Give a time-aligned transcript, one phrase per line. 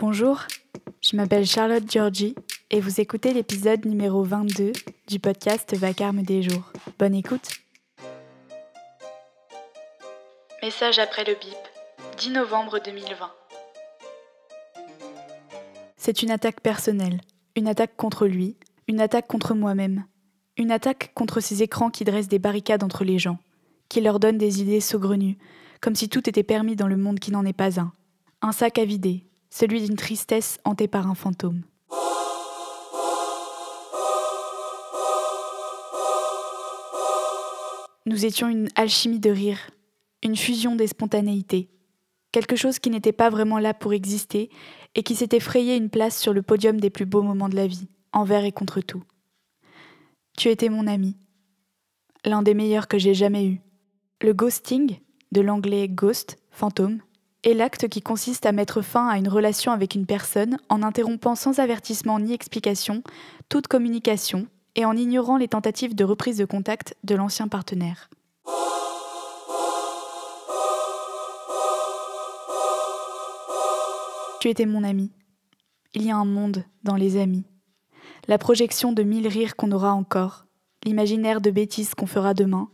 [0.00, 0.42] Bonjour,
[1.02, 2.36] je m'appelle Charlotte Giorgi
[2.70, 4.70] et vous écoutez l'épisode numéro 22
[5.08, 6.72] du podcast Vacarme des jours.
[7.00, 7.48] Bonne écoute.
[10.62, 11.58] Message après le bip,
[12.16, 13.32] 10 novembre 2020.
[15.96, 17.20] C'est une attaque personnelle,
[17.56, 18.56] une attaque contre lui,
[18.86, 20.04] une attaque contre moi-même,
[20.56, 23.38] une attaque contre ces écrans qui dressent des barricades entre les gens,
[23.88, 25.38] qui leur donnent des idées saugrenues,
[25.80, 27.92] comme si tout était permis dans le monde qui n'en est pas un.
[28.42, 31.62] Un sac à vider, celui d'une tristesse hantée par un fantôme.
[38.06, 39.58] Nous étions une alchimie de rire,
[40.22, 41.68] une fusion des spontanéités,
[42.32, 44.50] quelque chose qui n'était pas vraiment là pour exister
[44.94, 47.66] et qui s'était frayé une place sur le podium des plus beaux moments de la
[47.66, 49.02] vie, envers et contre tout.
[50.38, 51.16] Tu étais mon ami,
[52.24, 53.60] l'un des meilleurs que j'ai jamais eu.
[54.22, 54.98] Le ghosting,
[55.32, 57.00] de l'anglais ghost, fantôme,
[57.48, 61.34] est l'acte qui consiste à mettre fin à une relation avec une personne en interrompant
[61.34, 63.02] sans avertissement ni explication
[63.48, 64.46] toute communication
[64.76, 68.10] et en ignorant les tentatives de reprise de contact de l'ancien partenaire.
[74.40, 75.10] Tu étais mon ami.
[75.94, 77.44] Il y a un monde dans les amis.
[78.28, 80.46] La projection de mille rires qu'on aura encore,
[80.84, 82.68] l'imaginaire de bêtises qu'on fera demain,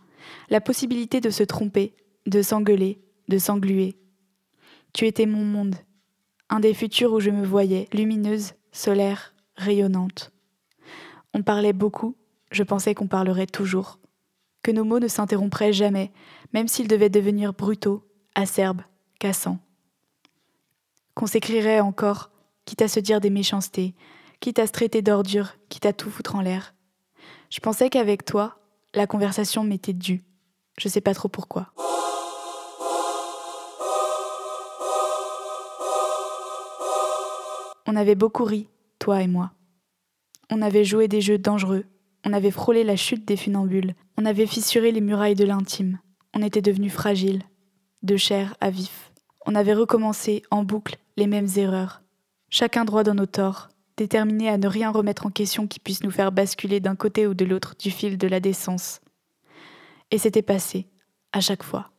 [0.50, 1.94] la possibilité de se tromper,
[2.26, 3.96] de s'engueuler, de s'engluer.
[4.94, 5.74] Tu étais mon monde,
[6.48, 10.30] un des futurs où je me voyais, lumineuse, solaire, rayonnante.
[11.34, 12.16] On parlait beaucoup,
[12.52, 13.98] je pensais qu'on parlerait toujours,
[14.62, 16.12] que nos mots ne s'interrompraient jamais,
[16.52, 18.04] même s'ils devaient devenir brutaux,
[18.36, 18.82] acerbes,
[19.18, 19.58] cassants.
[21.14, 22.30] Qu'on s'écrirait encore,
[22.64, 23.96] quitte à se dire des méchancetés,
[24.38, 26.72] quitte à se traiter d'ordure, quitte à tout foutre en l'air.
[27.50, 28.60] Je pensais qu'avec toi,
[28.94, 30.22] la conversation m'était due.
[30.78, 31.72] Je sais pas trop pourquoi.
[37.86, 38.68] On avait beaucoup ri,
[38.98, 39.52] toi et moi.
[40.50, 41.84] On avait joué des jeux dangereux,
[42.24, 45.98] on avait frôlé la chute des funambules, on avait fissuré les murailles de l'intime,
[46.34, 47.42] on était devenus fragiles,
[48.02, 49.12] de chair à vif.
[49.46, 52.02] On avait recommencé en boucle les mêmes erreurs,
[52.50, 56.10] chacun droit dans nos torts, déterminé à ne rien remettre en question qui puisse nous
[56.10, 59.00] faire basculer d'un côté ou de l'autre du fil de la décence.
[60.10, 60.88] Et c'était passé,
[61.32, 61.93] à chaque fois.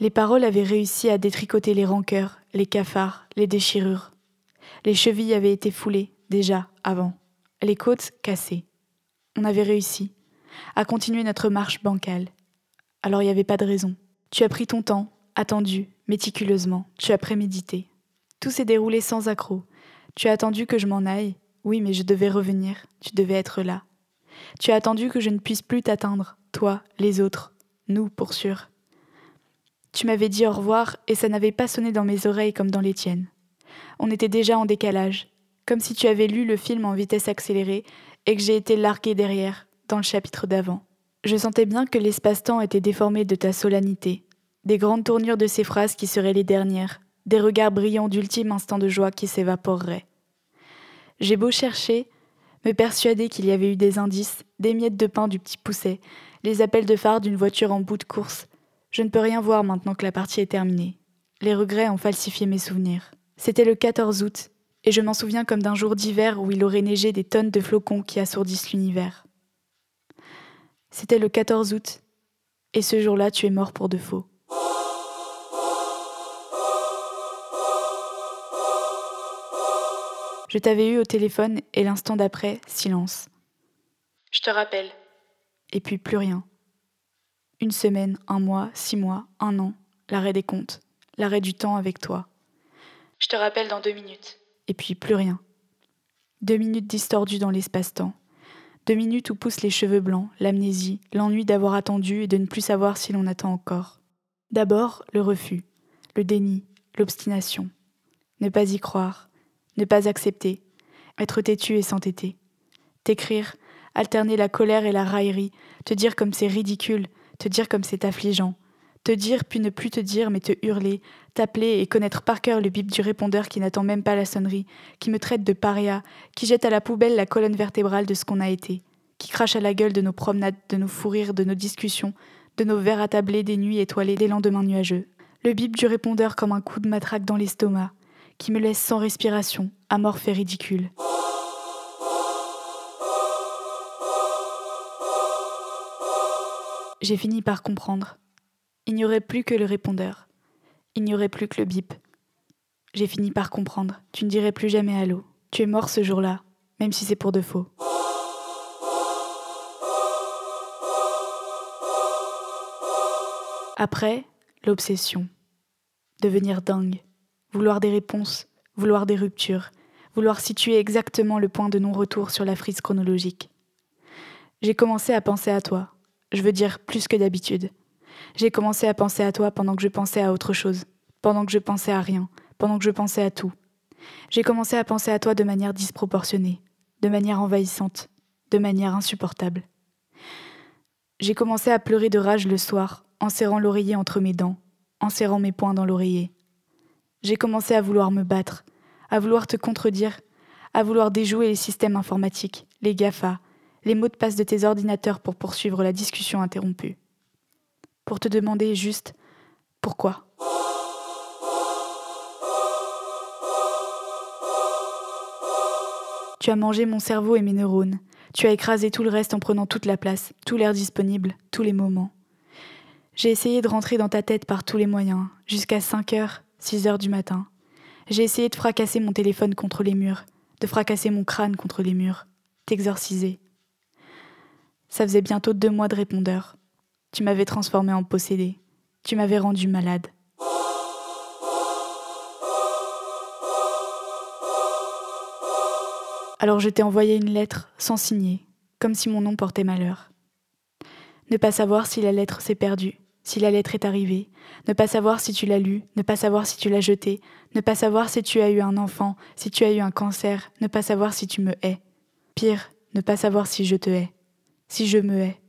[0.00, 4.10] Les paroles avaient réussi à détricoter les rancœurs, les cafards, les déchirures.
[4.84, 7.14] Les chevilles avaient été foulées, déjà, avant.
[7.62, 8.64] Les côtes cassées.
[9.38, 10.12] On avait réussi
[10.76, 12.28] à continuer notre marche bancale.
[13.02, 13.94] Alors il n'y avait pas de raison.
[14.30, 17.88] Tu as pris ton temps, attendu, méticuleusement, tu as prémédité.
[18.40, 19.64] Tout s'est déroulé sans accroc.
[20.14, 21.36] Tu as attendu que je m'en aille.
[21.64, 23.84] Oui, mais je devais revenir, tu devais être là.
[24.60, 27.54] Tu as attendu que je ne puisse plus t'atteindre, toi, les autres,
[27.88, 28.68] nous pour sûr.
[29.94, 32.80] Tu m'avais dit au revoir et ça n'avait pas sonné dans mes oreilles comme dans
[32.80, 33.28] les tiennes.
[34.00, 35.28] On était déjà en décalage,
[35.66, 37.84] comme si tu avais lu le film en vitesse accélérée
[38.26, 40.82] et que j'ai été largué derrière, dans le chapitre d'avant.
[41.22, 44.24] Je sentais bien que l'espace-temps était déformé de ta solennité,
[44.64, 48.78] des grandes tournures de ces phrases qui seraient les dernières, des regards brillants d'ultime instant
[48.78, 50.06] de joie qui s'évaporeraient.
[51.20, 52.08] J'ai beau chercher,
[52.64, 56.00] me persuader qu'il y avait eu des indices, des miettes de pain du petit pousset,
[56.42, 58.48] les appels de phare d'une voiture en bout de course,
[58.94, 60.96] je ne peux rien voir maintenant que la partie est terminée.
[61.40, 63.10] Les regrets ont falsifié mes souvenirs.
[63.36, 64.50] C'était le 14 août,
[64.84, 67.60] et je m'en souviens comme d'un jour d'hiver où il aurait neigé des tonnes de
[67.60, 69.26] flocons qui assourdissent l'univers.
[70.90, 72.02] C'était le 14 août,
[72.72, 74.26] et ce jour-là tu es mort pour de faux.
[80.48, 83.28] Je t'avais eu au téléphone et l'instant d'après, silence.
[84.30, 84.88] Je te rappelle.
[85.72, 86.44] Et puis plus rien.
[87.60, 89.74] Une semaine, un mois, six mois, un an,
[90.10, 90.80] l'arrêt des comptes,
[91.16, 92.26] l'arrêt du temps avec toi.
[93.18, 94.38] Je te rappelle dans deux minutes.
[94.68, 95.38] Et puis plus rien.
[96.42, 98.12] Deux minutes distordues dans l'espace-temps.
[98.86, 102.60] Deux minutes où poussent les cheveux blancs, l'amnésie, l'ennui d'avoir attendu et de ne plus
[102.60, 104.00] savoir si l'on attend encore.
[104.50, 105.62] D'abord, le refus,
[106.16, 106.64] le déni,
[106.98, 107.70] l'obstination.
[108.40, 109.30] Ne pas y croire,
[109.78, 110.62] ne pas accepter,
[111.18, 112.36] être têtu et s'entêter.
[113.04, 113.56] T'écrire,
[113.94, 115.52] alterner la colère et la raillerie,
[115.84, 117.06] te dire comme c'est ridicule,
[117.38, 118.54] te dire comme c'est affligeant,
[119.04, 121.00] te dire puis ne plus te dire mais te hurler,
[121.34, 124.66] t'appeler et connaître par cœur le bip du répondeur qui n'attend même pas la sonnerie,
[124.98, 126.02] qui me traite de paria,
[126.34, 128.82] qui jette à la poubelle la colonne vertébrale de ce qu'on a été,
[129.18, 132.14] qui crache à la gueule de nos promenades, de nos fous rires, de nos discussions,
[132.56, 135.08] de nos verres attablés des nuits étoilées, des lendemains nuageux.
[135.44, 137.92] Le bip du répondeur comme un coup de matraque dans l'estomac,
[138.38, 140.90] qui me laisse sans respiration, amorphe et ridicule.
[147.04, 148.16] J'ai fini par comprendre.
[148.86, 150.26] Il n'y aurait plus que le répondeur.
[150.94, 151.92] Il n'y aurait plus que le bip.
[152.94, 154.00] J'ai fini par comprendre.
[154.12, 155.22] Tu ne dirais plus jamais allô.
[155.50, 156.42] Tu es mort ce jour-là,
[156.80, 157.66] même si c'est pour de faux.
[163.76, 164.24] Après,
[164.64, 165.28] l'obsession.
[166.22, 167.02] Devenir dingue.
[167.52, 169.72] Vouloir des réponses, vouloir des ruptures,
[170.14, 173.50] vouloir situer exactement le point de non-retour sur la frise chronologique.
[174.62, 175.93] J'ai commencé à penser à toi.
[176.32, 177.70] Je veux dire plus que d'habitude.
[178.36, 180.84] J'ai commencé à penser à toi pendant que je pensais à autre chose,
[181.22, 182.28] pendant que je pensais à rien,
[182.58, 183.52] pendant que je pensais à tout.
[184.30, 186.60] J'ai commencé à penser à toi de manière disproportionnée,
[187.02, 188.08] de manière envahissante,
[188.50, 189.62] de manière insupportable.
[191.20, 194.56] J'ai commencé à pleurer de rage le soir, en serrant l'oreiller entre mes dents,
[195.00, 196.32] en serrant mes poings dans l'oreiller.
[197.22, 198.64] J'ai commencé à vouloir me battre,
[199.10, 200.20] à vouloir te contredire,
[200.74, 203.38] à vouloir déjouer les systèmes informatiques, les GAFA,
[203.84, 206.96] les mots de passe de tes ordinateurs pour poursuivre la discussion interrompue.
[208.04, 209.14] Pour te demander juste
[209.80, 210.26] pourquoi.
[216.40, 217.98] Tu as mangé mon cerveau et mes neurones.
[218.34, 221.62] Tu as écrasé tout le reste en prenant toute la place, tout l'air disponible, tous
[221.62, 222.10] les moments.
[223.14, 226.86] J'ai essayé de rentrer dans ta tête par tous les moyens, jusqu'à 5 heures, 6
[226.86, 227.46] heures du matin.
[228.10, 230.24] J'ai essayé de fracasser mon téléphone contre les murs,
[230.60, 232.26] de fracasser mon crâne contre les murs,
[232.66, 233.38] t'exorciser.
[234.94, 236.54] Ça faisait bientôt deux mois de répondeur.
[237.10, 238.60] Tu m'avais transformé en possédé.
[239.02, 240.06] Tu m'avais rendu malade.
[246.38, 248.46] Alors je t'ai envoyé une lettre sans signer,
[248.78, 250.12] comme si mon nom portait malheur.
[251.28, 254.30] Ne pas savoir si la lettre s'est perdue, si la lettre est arrivée,
[254.68, 257.20] ne pas savoir si tu l'as lue, ne pas savoir si tu l'as jetée,
[257.56, 260.52] ne pas savoir si tu as eu un enfant, si tu as eu un cancer,
[260.60, 261.80] ne pas savoir si tu me hais.
[262.36, 264.13] Pire, ne pas savoir si je te hais,
[264.68, 265.40] si je me hais,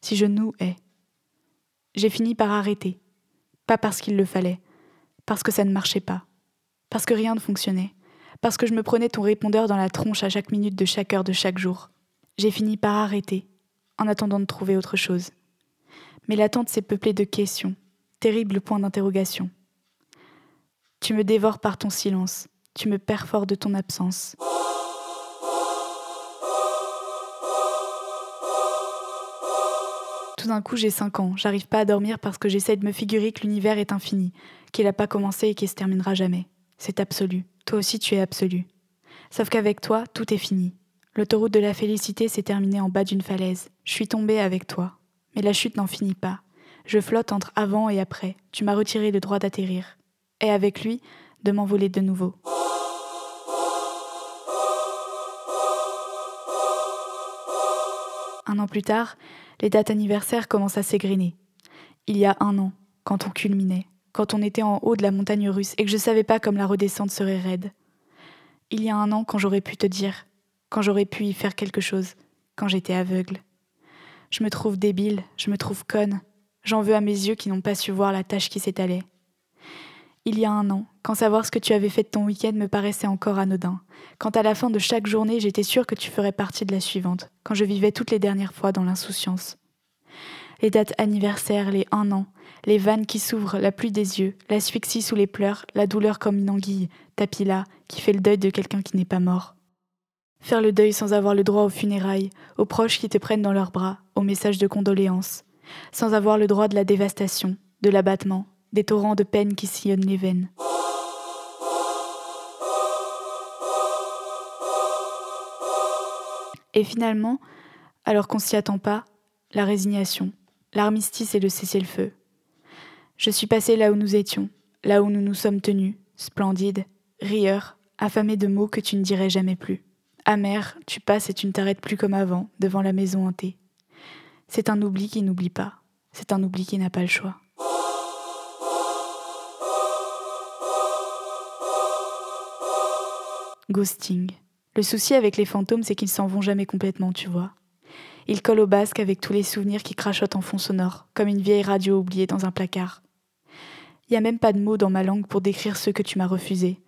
[0.00, 0.76] si je nous hais.
[1.94, 3.00] J'ai fini par arrêter,
[3.66, 4.60] pas parce qu'il le fallait,
[5.26, 6.24] parce que ça ne marchait pas,
[6.90, 7.94] parce que rien ne fonctionnait,
[8.40, 11.12] parce que je me prenais ton répondeur dans la tronche à chaque minute de chaque
[11.12, 11.90] heure de chaque jour.
[12.36, 13.48] J'ai fini par arrêter,
[13.98, 15.30] en attendant de trouver autre chose.
[16.28, 17.74] Mais l'attente s'est peuplée de questions,
[18.20, 19.50] terribles points d'interrogation.
[21.00, 24.36] Tu me dévores par ton silence, tu me perfores de ton absence.
[30.44, 32.92] Tout d'un coup, j'ai cinq ans, j'arrive pas à dormir parce que j'essaie de me
[32.92, 34.34] figurer que l'univers est infini,
[34.72, 36.48] qu'il n'a pas commencé et qu'il se terminera jamais.
[36.76, 37.46] C'est absolu.
[37.64, 38.66] Toi aussi tu es absolu.
[39.30, 40.74] Sauf qu'avec toi, tout est fini.
[41.16, 43.70] L'autoroute de la félicité s'est terminée en bas d'une falaise.
[43.84, 44.98] Je suis tombée avec toi.
[45.34, 46.40] Mais la chute n'en finit pas.
[46.84, 48.36] Je flotte entre avant et après.
[48.52, 49.96] Tu m'as retiré le droit d'atterrir.
[50.42, 51.00] Et avec lui,
[51.42, 52.34] de m'envoler de nouveau.
[58.54, 59.16] Un an plus tard,
[59.60, 61.34] les dates anniversaires commencent à s'égriner.
[62.06, 62.72] Il y a un an,
[63.02, 65.96] quand on culminait quand on était en haut de la montagne russe et que je
[65.96, 67.72] savais pas comme la redescente serait raide.
[68.70, 70.26] Il y a un an, quand j'aurais pu te dire,
[70.70, 72.14] quand j'aurais pu y faire quelque chose,
[72.54, 73.38] quand j'étais aveugle.
[74.30, 76.20] Je me trouve débile, je me trouve conne.
[76.62, 79.02] J'en veux à mes yeux qui n'ont pas su voir la tâche qui s'étalait.
[80.26, 82.52] Il y a un an, quand savoir ce que tu avais fait de ton week-end
[82.54, 83.82] me paraissait encore anodin,
[84.18, 86.80] quand à la fin de chaque journée j'étais sûre que tu ferais partie de la
[86.80, 89.58] suivante, quand je vivais toutes les dernières fois dans l'insouciance.
[90.62, 92.24] Les dates anniversaires, les un an,
[92.64, 96.38] les vannes qui s'ouvrent, la pluie des yeux, l'asphyxie sous les pleurs, la douleur comme
[96.38, 99.56] une anguille, tapis là, qui fait le deuil de quelqu'un qui n'est pas mort.
[100.40, 103.52] Faire le deuil sans avoir le droit aux funérailles, aux proches qui te prennent dans
[103.52, 105.44] leurs bras, aux messages de condoléances,
[105.92, 110.04] sans avoir le droit de la dévastation, de l'abattement, des torrents de peine qui sillonnent
[110.04, 110.50] les veines.
[116.74, 117.40] Et finalement,
[118.04, 119.04] alors qu'on s'y attend pas,
[119.52, 120.32] la résignation,
[120.74, 122.12] l'armistice et le cessez-le-feu,
[123.16, 124.50] je suis passé là où nous étions,
[124.82, 126.84] là où nous nous sommes tenus, splendides,
[127.20, 129.84] rieurs, affamés de mots que tu ne dirais jamais plus.
[130.24, 133.56] Amer, tu passes et tu ne t'arrêtes plus comme avant, devant la maison hantée.
[134.48, 135.74] C'est un oubli qui n'oublie pas,
[136.10, 137.36] c'est un oubli qui n'a pas le choix.
[143.70, 144.30] Ghosting.
[144.76, 147.52] Le souci avec les fantômes, c'est qu'ils s'en vont jamais complètement, tu vois.
[148.26, 151.40] Ils collent au basque avec tous les souvenirs qui crachotent en fond sonore, comme une
[151.40, 153.02] vieille radio oubliée dans un placard.
[154.06, 156.18] Il n'y a même pas de mots dans ma langue pour décrire ceux que tu
[156.18, 156.78] m'as refusés.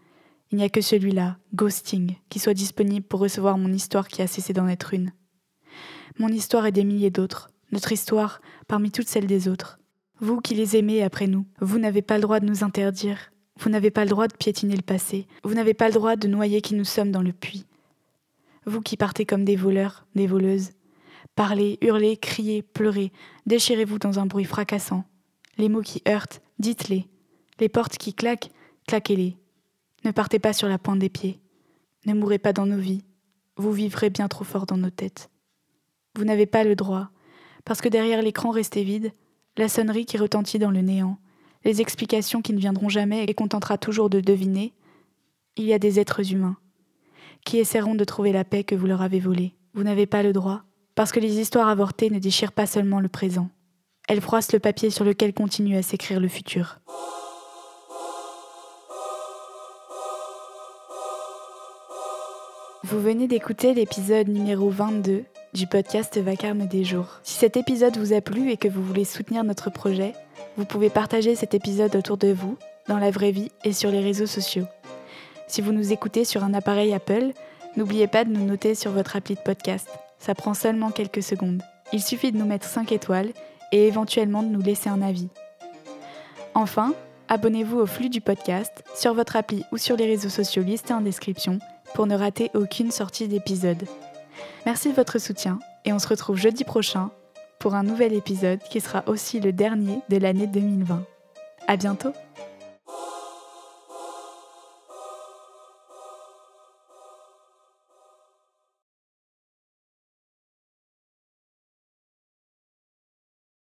[0.50, 4.26] Il n'y a que celui-là, ghosting, qui soit disponible pour recevoir mon histoire qui a
[4.26, 5.12] cessé d'en être une.
[6.18, 9.78] Mon histoire et des milliers d'autres, notre histoire parmi toutes celles des autres.
[10.20, 13.70] Vous qui les aimez après nous, vous n'avez pas le droit de nous interdire, vous
[13.70, 16.60] n'avez pas le droit de piétiner le passé, vous n'avez pas le droit de noyer
[16.60, 17.66] qui nous sommes dans le puits.
[18.66, 20.72] Vous qui partez comme des voleurs, des voleuses,
[21.34, 23.12] parlez, hurlez, criez, pleurez,
[23.46, 25.04] déchirez-vous dans un bruit fracassant,
[25.58, 27.08] Les mots qui heurtent, dites-les.
[27.60, 28.50] Les portes qui claquent,
[28.86, 29.36] claquez-les.
[30.04, 31.40] Ne partez pas sur la pointe des pieds.
[32.04, 33.04] Ne mourrez pas dans nos vies.
[33.56, 35.30] Vous vivrez bien trop fort dans nos têtes.
[36.14, 37.10] Vous n'avez pas le droit,
[37.64, 39.12] parce que derrière l'écran resté vide,
[39.56, 41.18] la sonnerie qui retentit dans le néant,
[41.66, 44.72] les explications qui ne viendront jamais et qu'on tentera toujours de deviner,
[45.56, 46.56] il y a des êtres humains
[47.44, 49.54] qui essaieront de trouver la paix que vous leur avez volée.
[49.74, 50.62] Vous n'avez pas le droit,
[50.94, 53.50] parce que les histoires avortées ne déchirent pas seulement le présent,
[54.08, 56.78] elles froissent le papier sur lequel continue à s'écrire le futur.
[62.84, 67.18] Vous venez d'écouter l'épisode numéro 22 du podcast Vacarme des jours.
[67.24, 70.14] Si cet épisode vous a plu et que vous voulez soutenir notre projet,
[70.56, 72.56] vous pouvez partager cet épisode autour de vous,
[72.88, 74.66] dans la vraie vie et sur les réseaux sociaux.
[75.48, 77.32] Si vous nous écoutez sur un appareil Apple,
[77.76, 79.88] n'oubliez pas de nous noter sur votre appli de podcast.
[80.18, 81.62] Ça prend seulement quelques secondes.
[81.92, 83.32] Il suffit de nous mettre 5 étoiles
[83.70, 85.28] et éventuellement de nous laisser un avis.
[86.54, 86.94] Enfin,
[87.28, 91.00] abonnez-vous au flux du podcast sur votre appli ou sur les réseaux sociaux listés en
[91.00, 91.58] description
[91.94, 93.84] pour ne rater aucune sortie d'épisode.
[94.64, 97.10] Merci de votre soutien et on se retrouve jeudi prochain
[97.58, 101.04] pour un nouvel épisode qui sera aussi le dernier de l'année 2020.
[101.66, 102.12] À bientôt!